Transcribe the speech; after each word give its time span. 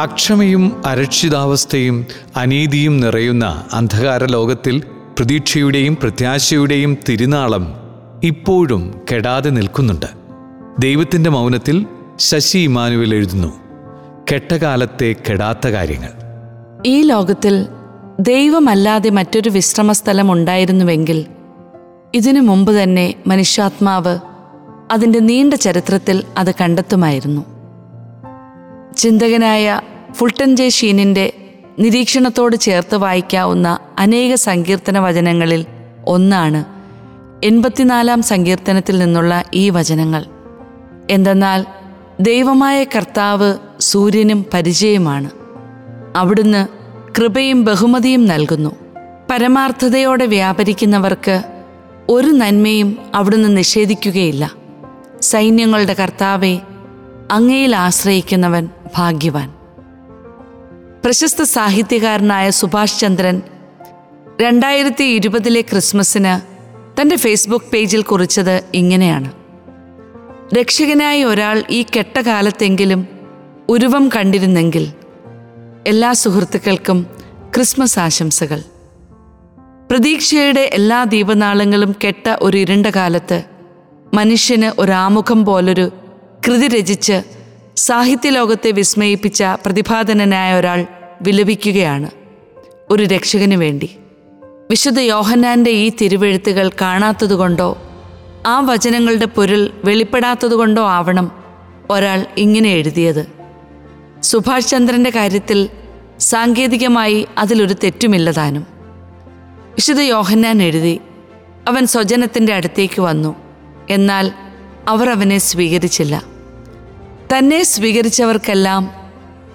അക്ഷമയും 0.00 0.86
അരക്ഷിതാവസ്ഥയും 0.86 2.06
അനീതിയും 2.36 3.00
നിറയുന്ന 3.00 3.64
അന്ധകാര 3.72 4.24
ലോകത്തിൽ 4.24 4.82
പ്രതീക്ഷയുടെയും 5.18 5.96
പ്രത്യാശയുടെയും 5.96 6.98
തിരുനാളം 7.08 7.72
ഇപ്പോഴും 8.24 9.00
കെടാതെ 9.12 9.50
നിൽക്കുന്നുണ്ട്. 9.50 10.06
ദൈവത്തിന്റെ 10.78 11.30
മൗനത്തിൽ 11.30 11.86
ശശി 12.18 12.58
ഇമാനുവൽ 12.58 13.14
എഴുതുന്നു 13.14 13.52
കെട്ടകാലത്തെ 14.32 15.14
കെടാത്ത 15.30 15.68
കാര്യങ്ങൾ. 15.68 16.10
ഈ 16.86 17.02
ലോകത്തിൽ 17.02 17.66
ദൈവമല്ലാതെ 18.20 19.10
മറ്റൊരു 19.10 19.50
വിശ്രമസ്ഥലം 19.50 20.32
ഉണ്ടായിരുന്നുവെങ്കിൽ 20.32 21.26
ഇതിനു 22.14 22.40
മുമ്പ് 22.40 22.82
തന്നെ 22.82 23.14
മനുഷ്യാത്മാവ് 23.26 24.18
അതിന്റെ 24.90 25.18
നീണ്ട 25.18 25.54
ചരിത്രത്തിൽ 25.54 26.22
അത് 26.38 26.54
കണ്ടെത്തുമായിരുന്നു. 26.60 27.51
ചിന്തകനായ 28.96 29.80
ഫുൾട്ടൻ 30.12 30.56
ജെ 30.56 30.68
ഷീനിന്റെ 30.68 31.32
നിരീക്ഷണത്തോട് 31.78 32.56
ചേർത്ത് 32.56 32.96
വായിക്കാവുന്ന 32.96 33.78
അനേക 33.98 34.34
സങ്കീർത്തന 34.34 34.98
വചനങ്ങളിൽ 34.98 35.66
ഒന്നാണ് 36.06 36.64
എൺപത്തിനാലാം 37.46 38.22
സങ്കീർത്തനത്തിൽ 38.22 38.98
നിന്നുള്ള 38.98 39.44
ഈ 39.54 39.70
വചനങ്ങൾ. 39.70 40.24
എന്തെന്നാൽ 41.10 41.64
ദൈവമായ 42.20 42.84
കർത്താവ് 42.84 43.54
സൂര്യനും 43.80 44.46
പരിചയമാണ്. 44.54 45.30
അവിടുന്ന് 46.16 46.66
കൃപയും 47.18 47.64
ബഹുമതിയും 47.64 48.26
നൽകുന്നു. 48.26 48.76
പരമാർത്ഥതയോടെ 49.30 50.26
വ്യാപരിക്കുന്നവർക്ക് 50.26 51.42
ഒരു 52.08 52.26
നന്മയും 52.26 52.98
അവിടുന്ന് 53.14 53.56
നിഷേധിക്കുകയില്ല. 53.56 54.52
സൈന്യങ്ങളുടെ 55.22 55.94
കർത്താവെ 55.94 56.58
അങ്ങയിൽ 57.32 57.76
ആശ്രയിക്കുന്നവൻ 57.76 58.68
ഭാഗ്യവാൻ. 58.96 59.54
പ്രശസ്ത 61.04 61.42
സാഹിത്യകാരനായ 61.42 62.50
സുഭാഷ് 62.50 62.98
ചന്ദ്രൻ 62.98 63.42
രണ്ടായിരത്തി 64.42 65.04
ഇരുപതിലെ 65.04 65.60
ക്രിസ്മസിന് 65.60 66.40
തന്റെ 67.00 67.16
ഫേസ്ബുക്ക് 67.16 67.66
പേജിൽ 67.72 68.02
കുറിച്ചത് 68.02 68.64
ഇങ്ങനെയാണ്. 68.74 69.32
രക്ഷകനായ 70.54 71.24
ഒരാൾ 71.24 71.64
ഈ 71.70 71.82
കെട്ട 71.82 72.08
കെട്ടകാലത്തെങ്കിലും 72.08 73.08
ഉരുവം 73.68 74.08
കണ്ടിരുന്നെങ്കിൽ 74.16 74.92
എല്ലാ 75.86 76.12
സുഹൃത്തുക്കൾക്കും 76.12 77.06
ക്രിസ്മസ് 77.54 77.98
ആശംസകൾ. 77.98 78.60
പ്രതീക്ഷയുടെ 79.90 80.60
എല്ലാ 80.60 81.04
ദീപനാളങ്ങളും 81.04 81.94
കെട്ട 82.06 82.36
ഒരു 82.40 82.56
ഇരുണ്ട 82.56 82.86
കാലത്ത് 82.86 83.42
മനുഷ്യന് 84.14 84.80
ഒരാമുഖം 84.80 85.44
പോലൊരു 85.44 85.90
കൃതി 86.46 86.68
രചിച്ച് 86.68 87.22
സാഹിത്യലോകത്തെ 87.76 88.70
വിസ്മയിപ്പിച്ച 88.70 89.42
പ്രതിഭാധനനായ 89.42 90.54
ഒരാൾ 90.54 90.86
വിലപിക്കുകയാണ്. 91.22 92.10
ഒരു 92.90 93.02
രക്ഷകന് 93.02 93.54
വേണ്ടി. 93.54 93.96
വിശുദ്ധ 94.70 95.00
യോഹന്നാന്റെ 95.00 95.70
ഈ 95.70 95.92
തിരുവെഴുത്തുകൾ 96.00 96.70
കാണാത്തതുകൊണ്ടോ 96.80 97.78
ആ 98.46 98.60
വചനങ്ങളുടെ 98.60 99.24
പൊരുൾ 99.24 99.70
വെളിപ്പെടാത്തതുകൊണ്ടോ 99.84 100.86
ആവണം 100.86 101.32
ഒരാൾ 101.90 102.26
ഇങ്ങനെ 102.36 102.68
എഴുതിയത്. 102.68 103.26
സുഭാഷ് 104.20 104.68
ചന്ദ്രന്റെ 104.68 105.10
കാര്യത്തിൽ 105.10 105.68
സാങ്കേതികമായി 106.20 107.26
അതിലൊരു 107.38 107.74
തെറ്റുമില്ലതാനും 107.84 108.66
വിശുദ്ധ 109.70 110.00
യോഹന്നാൻ 110.00 110.62
എഴുതി 110.62 111.00
അവൻ 111.68 111.86
സ്വജനത്തിന്റെ 111.86 112.52
അടുത്തേക്ക് 112.54 113.00
വന്നു. 113.00 113.36
എന്നാൽ 113.90 114.32
അവർ 114.88 115.10
അവനെ 115.10 115.38
സ്വീകരിച്ചില്ല. 115.38 116.31
തന്നെ 117.38 117.62
സ്വീകരിച്ചവർക്കെല്ലാം 117.62 118.92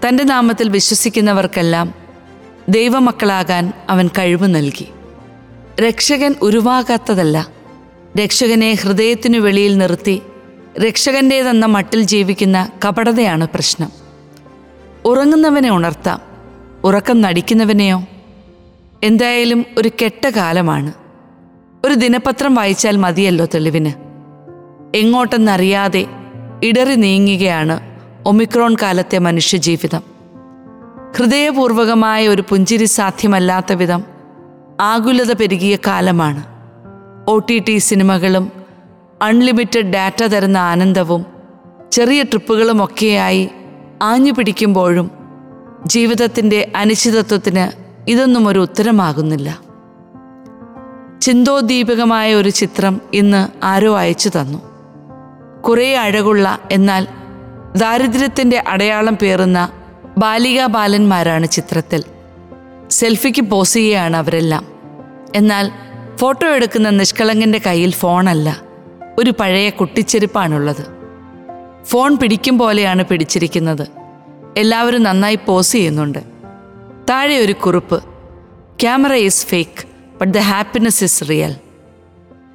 തന്റെ 0.08 0.24
നാമത്തിൽ 0.24 0.70
വിശ്വസിക്കുന്നവർക്കെല്ലാം 0.70 1.94
ദൈവമക്കളാകാൻ 2.70 3.74
അവൻ 3.90 4.08
കഴിവ് 4.08 4.56
നൽകി. 4.56 4.88
രക്ഷകൻ 5.82 6.36
ഉരുവാകാത്തതല്ല. 6.42 7.48
രക്ഷകനെ 8.24 8.74
ഹൃദയത്തിനു 8.74 9.40
വെളിയിൽ 9.40 9.78
നിർത്തി 9.78 10.22
രക്ഷകന്റേതെന്ന 10.80 11.66
മട്ടിൽ 11.66 12.02
ജീവിക്കുന്ന 12.02 12.70
കപടതയാണ് 12.86 13.48
പ്രശ്നം. 13.54 13.92
ഉറങ്ങുന്നവനെ 15.06 15.72
ഉണർത്താം. 15.72 16.22
ഉറക്കം 16.84 17.22
നടിക്കുന്നവനെയോ? 17.22 18.04
എന്തായാലും 19.04 19.66
ഒരു 19.78 19.92
കെട്ട 20.04 20.30
കാലമാണ്. 20.30 20.94
ഒരു 21.86 21.94
ദിനപത്രം 21.94 22.56
വായിച്ചാൽ 22.56 22.98
മതിയല്ലോ 22.98 23.46
തെളിവിന്. 23.46 23.92
എങ്ങോട്ടെന്നറിയാതെ 24.98 26.06
ഇടറി 26.64 26.96
നീങ്ങുകയാണ് 26.96 27.80
ഒമിക്രോൺ 28.26 28.76
കാലത്തെ 28.82 29.18
മനുഷ്യജീവിതം. 29.18 30.02
ഹൃദയപൂർവകമായ 31.18 32.28
ഒരു 32.28 32.44
പുഞ്ചിരി 32.50 32.86
സാധ്യമല്ലാത്ത 32.86 33.74
വിധം 33.74 34.04
ആകുലത 34.80 35.34
പെരുകിയ 35.34 35.78
കാലമാണ്. 35.88 36.44
ഒ 37.28 37.40
ടി 37.40 37.64
ടി 37.68 37.78
സിനിമകളും 37.78 38.52
അൺലിമിറ്റഡ് 39.22 39.94
ഡാറ്റ 39.94 40.24
തരുന്ന 40.24 40.58
ആനന്ദവും 40.58 41.26
ചെറിയ 41.92 42.24
ട്രിപ്പുകളുമൊക്കെയായി 42.24 43.50
ആഞ്ഞു 44.02 44.32
പിടിക്കുമ്പോഴും 44.32 45.12
ജീവിതത്തിന്റെ 45.86 46.72
അനിശ്ചിതത്വത്തിന് 46.76 47.88
ഇതൊന്നും 48.10 48.48
ഒരു 48.48 48.60
ഉത്തരമാകുന്നില്ല. 48.60 49.60
ചിന്തോദ്ദീപകമായ 51.22 52.34
ഒരു 52.34 52.50
ചിത്രം 52.50 53.02
ഇന്ന് 53.14 53.66
ആരോ 53.66 53.98
അയച്ചു 53.98 54.30
തന്നു. 54.30 54.67
കുറേ 55.62 55.96
അഴകുള്ള 55.96 56.60
എന്നാൽ 56.72 57.08
ദാരിദ്ര്യത്തിന്റെ 57.76 58.64
അടയാളം 58.68 59.18
പേറുന്ന 59.18 59.72
ബാലികാ 60.18 60.66
ബാലന്മാരാണ് 60.66 61.48
ചിത്രത്തിൽ. 61.48 62.04
സെൽഫിക്ക് 62.90 63.42
പോസ് 63.42 63.74
ചെയ്യുകയാണ് 63.74 64.18
അവരെല്ലാം. 64.18 64.68
എന്നാൽ 65.36 65.72
ഫോട്ടോ 66.16 66.48
എടുക്കുന്ന 66.48 66.90
നിഷ്കളങ്കന്റെ 66.90 67.62
കയ്യിൽ 67.66 67.92
ഫോണല്ല 67.92 68.62
ഒരു 69.20 69.34
പഴയ 69.40 69.70
കുട്ടിച്ചെരുപ്പാണുള്ളത്. 69.70 70.88
ഫോൺ 71.86 72.18
പിടിക്കും 72.18 72.58
പോലെയാണ് 72.58 73.04
പിടിച്ചിരിക്കുന്നത്. 73.04 73.88
എല്ലാവരും 74.58 75.04
നന്നായി 75.04 75.36
പോസ് 75.36 75.72
ചെയ്യുന്നുണ്ട്. 75.72 76.20
താഴെ 77.10 77.38
ഒരു 77.38 77.54
കുറിപ്പ് 77.54 78.04
camera 78.82 79.14
is 79.14 79.46
fake 79.46 79.84
but 80.22 80.34
the 80.34 80.38
happiness 80.38 81.04
is 81.04 81.30
real 81.30 81.52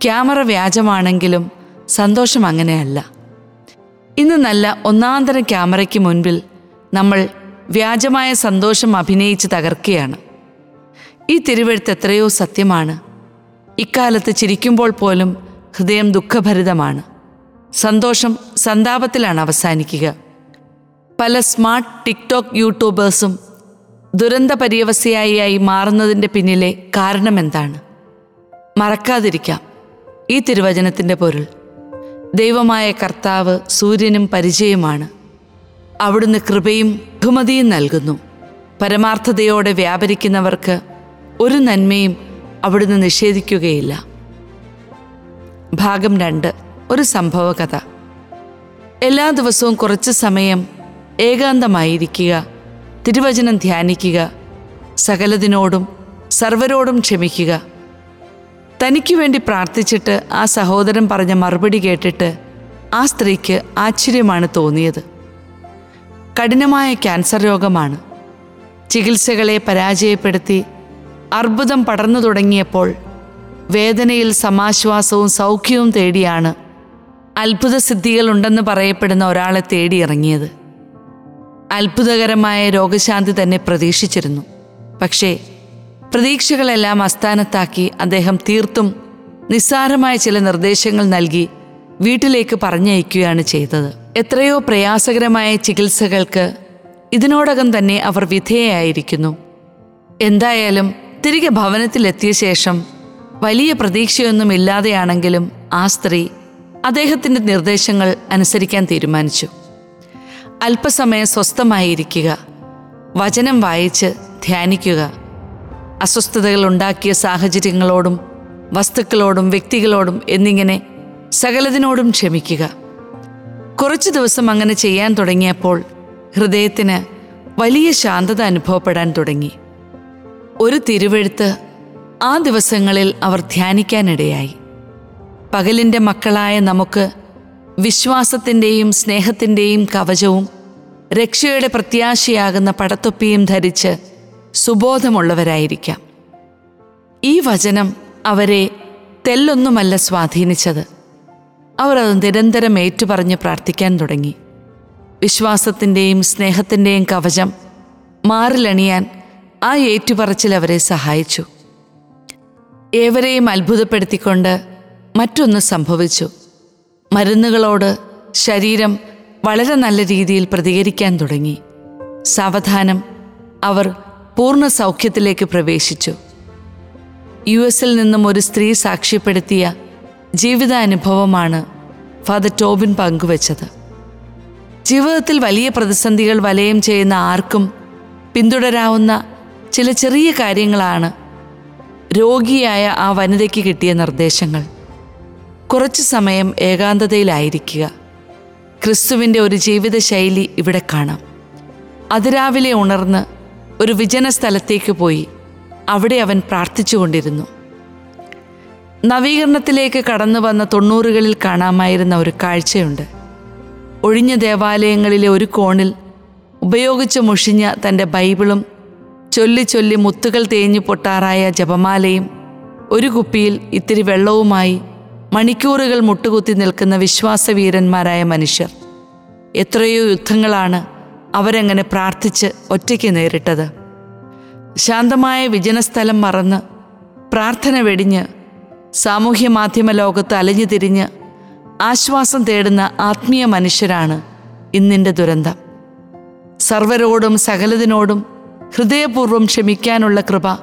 camera 0.04 0.42
വ്യാജമാണെങ്കിലും 0.42 1.61
സന്തോഷം 1.88 2.46
അങ്ങനെയല്ല. 2.46 3.10
ഇന്ന് 4.18 4.34
നല്ല 4.34 4.82
ഒന്നാന്തരം 4.84 5.42
ക്യാമറയ്ക്ക് 5.42 5.98
മുൻപിൽ 5.98 6.42
നമ്മൾ 6.94 7.28
വ്യാജമായ 7.68 8.34
സന്തോഷം 8.34 8.96
അഭിനയിച്ച് 8.96 9.48
തകർക്കുകയാണ്. 9.52 10.16
ഈ 11.30 11.38
തിരുവെഴുത്ത് 11.38 11.90
എത്രയോ 11.90 12.28
സത്യമാണ്. 12.28 12.98
ഇക്കാലത്ത് 13.78 14.30
ചിരിക്കുമ്പോൾ 14.30 14.90
പോലും 14.90 15.48
ഹൃദയം 15.76 16.12
ദുഃഖഭരിതമാണ്. 16.12 17.02
സന്തോഷം 17.72 18.38
സന്താപത്തിലാണ് 18.56 19.40
അവസാനിക്കുക. 19.40 20.14
പല 21.20 21.40
സ്മാർട്ട് 21.40 22.06
ടിക്ടോക്ക് 22.06 22.56
യൂട്യൂബേഴ്സും 22.56 23.38
ദുരന്ത 24.14 24.52
പര്യവസായിയായി 24.52 25.58
മാറുന്നതിന്റെ 25.58 26.28
പിന്നിലെ 26.28 26.82
കാരണമെന്താണ് 26.96 27.80
മറക്കാതിരിക്കാം. 28.78 29.60
ഈ 30.30 30.38
തിരുവചനത്തിന്റെ 30.38 31.14
പൊരുൾ. 31.14 31.46
ദൈവമായ 32.34 32.92
കർത്താവ് 32.92 33.58
സൂര്യനും 33.68 34.28
പരിചയമാണ്. 34.28 35.08
അവിടുന്ന് 36.00 36.38
കൃപയും 36.48 37.00
ബഹുമതിയും 37.22 37.68
നൽകുന്നു. 37.68 38.18
പരമാർത്ഥതയോടെ 38.82 39.72
വ്യാപരിക്കുന്നവർക്ക് 39.72 40.80
ഒരു 41.40 41.54
നന്മയും 41.54 42.16
അവിടുന്ന് 42.64 43.02
നിഷേധിക്കുകയില്ല. 43.02 44.04
ഭാഗം 45.74 46.18
രണ്ട്. 46.18 46.52
ഒരു 46.90 47.02
സംഭവകഥ. 47.02 47.78
എല്ലാ 49.02 49.30
ദിവസവും 49.30 49.74
കുറച്ച് 49.74 50.10
സമയം 50.10 50.66
ഏകാന്തമായിരിക്കുക 51.20 52.46
തിരുവചനം 53.08 53.56
ധ്യാനിക്കുക 53.56 54.32
സകലതിനോടും 54.96 55.88
സർവരോടും 56.30 56.98
ക്ഷമിക്കുക. 56.98 57.71
തനിക്ക് 58.82 59.14
വേണ്ടി 59.14 59.38
പ്രാർത്ഥിച്ചിട്ട് 59.38 60.22
ആ 60.32 60.44
സഹോദരൻ 60.44 61.08
പറഞ്ഞ 61.08 61.32
മറുപടി 61.32 61.78
കേട്ടിട്ട് 61.78 62.38
ആ 62.94 63.06
സ്ത്രീക്ക് 63.06 63.62
ആശ്ചര്യമാണ് 63.78 64.48
തോന്നിയത്. 64.56 65.04
കഠിനമായ 66.40 66.94
ക്യാൻസർ 66.94 67.42
രോഗമാണ്. 67.42 67.98
ചികിത്സകളെ 68.90 69.60
പരാജയപ്പെടുത്തി 69.68 70.64
അർബുദം 71.32 71.84
പടർന്നു 71.84 72.20
തുടങ്ങിയപ്പോൾ 72.20 72.94
വേദനയിൽ 73.70 74.32
സമാശ്വാസവും 74.32 75.28
സൗഖ്യവും 75.28 75.90
തേടിയാണ് 75.90 76.54
അത്ഭുത 77.36 77.76
സിദ്ധികളുണ്ടെന്ന് 77.76 78.62
പറയപ്പെടുന്ന 78.62 79.28
ഒരാളെ 79.28 79.62
തേടിയിറങ്ങിയത്. 79.72 80.50
അത്ഭുതകരമായ 81.72 82.70
രോഗശാന്തി 82.70 83.42
തന്നെ 83.42 83.56
പ്രതീക്ഷിച്ചിരുന്നു. 83.56 84.42
പക്ഷേ 85.02 85.38
പ്രതീക്ഷകളെല്ലാം 86.14 87.02
അസ്ഥാനത്താക്കി 87.02 87.90
അദ്ദേഹം 88.00 88.38
തീർത്തും 88.48 89.02
നിസ്സാരമായ 89.50 90.16
ചില 90.16 90.38
നിർദ്ദേശങ്ങൾ 90.38 91.04
നൽകി 91.04 91.48
വീട്ടിലേക്ക് 92.00 92.58
പറഞ്ഞയക്കുകയാണ് 92.62 93.42
ചെയ്തത്. 93.42 93.92
എത്രയോ 94.16 94.58
പ്രയാസകരമായ 94.58 95.56
ചികിത്സകൾക്ക് 95.56 96.56
ഇതിനോടകം 97.12 97.78
തന്നെ 97.78 97.98
അവർ 97.98 98.24
വിധേയായിരിക്കുന്നു 98.24 99.36
എന്തായാലും 100.22 100.94
തിരികെ 101.26 101.48
ഭവനത്തിലെത്തിയ 101.48 102.32
ശേഷം 102.32 102.84
വലിയ 103.42 103.72
പ്രതീക്ഷയൊന്നും 103.72 104.52
ഇല്ലാതെയാണെങ്കിലും 104.52 105.52
ആ 105.72 105.86
സ്ത്രീ 105.86 106.28
അദ്ദേഹത്തിന്റെ 106.84 107.40
നിർദ്ദേശങ്ങൾ 107.40 108.16
അനുസരിക്കാൻ 108.30 108.84
തീരുമാനിച്ചു. 108.90 109.48
അല്പസമയം 110.62 111.26
സ്വസ്ഥമായിരിക്കുക. 111.26 112.38
വചനം 113.16 113.60
വായിച്ച് 113.60 114.06
ധ്യാനിക്കുക. 114.46 115.21
അസ്വസ്ഥതകൾ 116.02 116.66
ഉണ്ടാക്കിയ 116.66 117.12
സാഹചര്യങ്ങളോടും 117.12 118.20
വസ്തുക്കളോടും 118.72 119.50
വ്യക്തികളോടും 119.50 120.22
എന്നിങ്ങനെ 120.28 120.82
സകലതിനോടും 121.32 122.10
ക്ഷമിക്കുക. 122.10 122.70
കുറച്ചു 123.82 124.10
ദിവസം 124.10 124.50
അങ്ങനെ 124.50 124.74
ചെയ്യാൻ 124.74 125.14
തുടങ്ങിയപ്പോൾ 125.14 125.84
ഹൃദയത്തിന് 126.36 127.04
വലിയ 127.60 127.90
ശാന്തത 127.90 128.42
അനുഭവപ്പെടാൻ 128.42 129.14
തുടങ്ങി. 129.18 129.50
ഒരു 130.60 130.80
തിരുവെഴുത്ത് 130.88 131.56
ആ 132.22 132.38
ദിവസങ്ങളിൽ 132.38 133.14
അവർ 133.22 133.40
ധ്യാനിക്കാനിടയായി. 133.40 134.54
പകലിന്റെ 135.54 135.98
മക്കളായ 135.98 136.60
നമുക്ക് 136.60 137.10
വിശ്വാസത്തിന്റെയും 137.78 138.92
സ്നേഹത്തിന്റെയും 138.92 139.84
കവചവും 139.84 140.48
രക്ഷയുടെ 141.12 141.66
പ്രത്യാശയാകുന്ന 141.66 142.70
പടത്തൊപ്പിയും 142.70 143.44
ധരിച്ച് 143.44 144.11
സുബോധമുള്ളവരായിരിക്കാം. 144.54 146.00
ഈ 147.24 147.40
വചനം 147.40 147.96
അവരെ 148.26 148.70
തെല്ലൊന്നുമല്ല 149.28 149.96
സ്വാധീനിച്ചത്. 149.96 150.86
അവർ 151.80 151.98
അത് 151.98 152.22
നിരന്തരം 152.22 152.78
ഏറ്റുപറഞ്ഞ് 152.78 153.36
പ്രാർത്ഥിക്കാൻ 153.36 153.96
തുടങ്ങി. 153.96 154.34
വിശ്വാസത്തിന്റെയും 155.22 156.22
സ്നേഹത്തിന്റെയും 156.22 157.06
കവചം 157.12 157.52
മാറിലണിയാൻ 158.24 159.22
ആ 159.62 159.76
ഏറ്റുപറച്ചിൽ 159.76 160.54
അവരെ 160.54 160.78
സഹായിച്ചു. 160.78 161.44
ഏവരെയും 162.94 163.50
അത്ഭുതപ്പെടുത്തിക്കൊണ്ട് 163.50 164.60
മറ്റൊന്ന് 165.16 165.60
സംഭവിച്ചു. 165.60 166.30
മരുന്നുകളോട് 167.12 167.96
ശരീരം 168.34 168.98
വളരെ 169.44 169.74
നല്ല 169.74 170.06
രീതിയിൽ 170.06 170.48
പ്രതികരിക്കാൻ 170.52 171.16
തുടങ്ങി. 171.16 171.58
സാവധാനം 172.22 173.02
അവർ 173.64 173.94
പൂർണ 174.36 174.66
സൗഖ്യത്തിലേക്ക് 174.66 175.44
പ്രവേശിച്ചു. 175.44 176.14
യു 177.48 177.60
എസിൽ 177.60 177.96
നിന്നും 177.96 178.26
ഒരു 178.26 178.40
സ്ത്രീ 178.40 178.72
സാക്ഷ്യപ്പെടുത്തിയ 178.72 179.74
ജീവിതാനുഭവമാണ് 180.34 181.64
ഫാദർ 182.24 182.50
ടോബിൻ 182.60 182.94
പങ്കുവച്ചത്. 182.94 183.68
ജീവിതത്തിൽ 184.84 185.38
വലിയ 185.38 185.68
പ്രതിസന്ധികൾ 185.68 186.40
വലയം 186.42 186.82
ചെയ്യുന്ന 186.82 187.14
ആർക്കും 187.14 187.72
പിന്തുടരാവുന്ന 188.34 189.24
ചില 189.72 189.90
ചെറിയ 189.90 190.30
കാര്യങ്ങളാണ് 190.30 191.12
രോഗിയായ 192.18 192.88
ആ 192.88 193.10
വനിതയ്ക്ക് 193.10 193.64
കിട്ടിയ 193.64 193.92
നിർദ്ദേശങ്ങൾ. 193.92 194.64
കുറച്ച് 195.66 196.02
സമയം 196.02 196.54
ഏകാന്തതയിലായിരിക്കുക. 196.58 197.90
ക്രിസ്തുവിന്റെ 198.84 199.40
ഒരു 199.40 199.56
ജീവിതശൈലി 199.56 200.50
ഇവിടെ 200.58 200.80
കാണാം. 200.92 201.18
അതിരാവിലെ 202.12 202.72
ഉണർന്ന് 202.72 203.31
ഒരു 203.82 203.92
വിജന 203.92 204.28
സ്ഥലത്തേക്ക് 204.28 204.92
പോയി 204.92 205.26
അവിടെ 205.88 206.16
അവൻ 206.16 206.42
പ്രാർത്ഥിച്ചുകൊണ്ടിരുന്നു. 206.48 207.46
നവീകരണത്തിലേക്ക് 209.04 210.04
കടന്നു 210.04 210.40
വന്ന 210.40 210.66
തൊണ്ണൂറുകളിൽ 210.72 211.36
കാണാമായിരുന്ന 211.44 212.16
ഒരു 212.16 212.32
കാഴ്ചയുണ്ട്. 212.42 213.02
ഒഴിഞ്ഞ 214.04 214.34
ദേവാലയങ്ങളിലെ 214.34 215.28
ഒരു 215.28 215.44
കോണിൽ 215.44 215.94
ഉപയോഗിച്ച് 216.62 217.20
മുഷിഞ്ഞ 217.20 217.74
തന്റെ 217.88 218.04
ബൈബിളും 218.04 218.64
ചൊല്ലി 219.32 219.62
ചൊല്ലി 219.62 219.94
മുത്തുകൾ 219.94 220.44
തേഞ്ഞു 220.52 220.80
പൊട്ടാറായ 220.80 221.50
ജപമാലയും 221.50 222.30
ഒരു 222.90 223.06
കുപ്പിയിൽ 223.06 223.60
ഇത്തിരി 223.72 224.02
വെള്ളവുമായി 224.02 224.80
മണിക്കൂറുകൾ 225.32 226.00
മുട്ടുകുത്തി 226.00 226.52
നിൽക്കുന്ന 226.52 226.96
വിശ്വാസവീരന്മാരായ 226.96 228.22
മനുഷ്യർ. 228.22 228.70
എത്രയോ 229.56 230.04
യുദ്ധങ്ങളാണ് 230.10 231.01
അവരങ്ങനെ 231.34 231.82
പ്രാർത്ഥിച്ച് 231.82 232.46
ഒറ്റയ്ക്ക് 232.70 233.16
നേരിട്ടത്? 233.16 233.70
ശാന്തമായ 234.76 235.46
വിജനസ്ഥലം 235.46 236.20
മറന്ന് 236.20 236.60
പ്രാർത്ഥന 237.32 237.80
വെടിഞ്ഞ് 237.80 238.24
സാമൂഹ്യ 238.92 239.48
മാധ്യമ 239.48 239.90
ലോകത്ത് 239.90 240.34
അലഞ്ഞു 240.34 240.64
തിരിഞ്ഞ് 240.64 241.06
ആശ്വാസം 241.82 242.44
തേടുന്ന 242.44 242.90
ആത്മീയ 243.00 243.44
മനുഷ്യരാണ് 243.44 244.22
ഇന്നിന്റെ 244.74 245.10
ദുരന്തം. 245.10 245.54
സർവരോടും 246.60 247.38
സകലതിനോടും 247.38 248.26
ഹൃദയപൂർവം 248.76 249.44
ക്ഷമിക്കാനുള്ള 249.44 250.20
കൃപ 250.20 250.54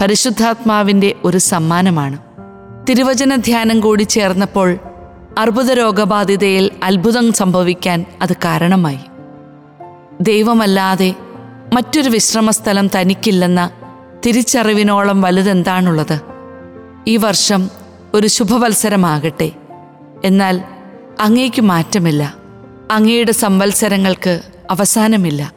പരിശുദ്ധാത്മാവിന്റെ 0.00 1.14
ഒരു 1.24 1.38
സമ്മാനമാണ്. 1.38 2.18
തിരുവചന 2.88 3.36
ധ്യാനം 3.36 3.80
കൂടി 3.80 4.02
ചേർന്നപ്പോൾ 4.02 4.78
അർബുദ 5.38 5.70
രോഗബാധിതയിൽ 5.72 6.70
അത്ഭുതം 6.82 7.32
സംഭവിക്കാൻ 7.32 8.04
അത് 8.22 8.32
കാരണമായി. 8.32 8.98
ദൈവമല്ലാതെ 10.20 11.14
മറ്റൊരു 11.74 12.08
വിശ്രമസ്ഥലം 12.10 12.88
തനിക്കില്ലെന്ന 12.96 13.70
തിരിച്ചറിവിനോളം 14.26 15.20
വലുതെന്താണുള്ളത്? 15.20 16.20
ഈ 17.06 17.16
വർഷം 17.16 17.70
ഒരു 18.14 18.26
ശുഭവത്സരമാകട്ടെ. 18.26 19.52
എന്നാൽ 20.24 20.62
അങ്ങേക്ക് 21.20 21.62
മാറ്റമില്ല. 21.62 22.34
അങ്ങയുടെ 22.90 23.32
സംവത്സരങ്ങൾക്ക് 23.32 24.40
അവസാനമില്ല. 24.70 25.52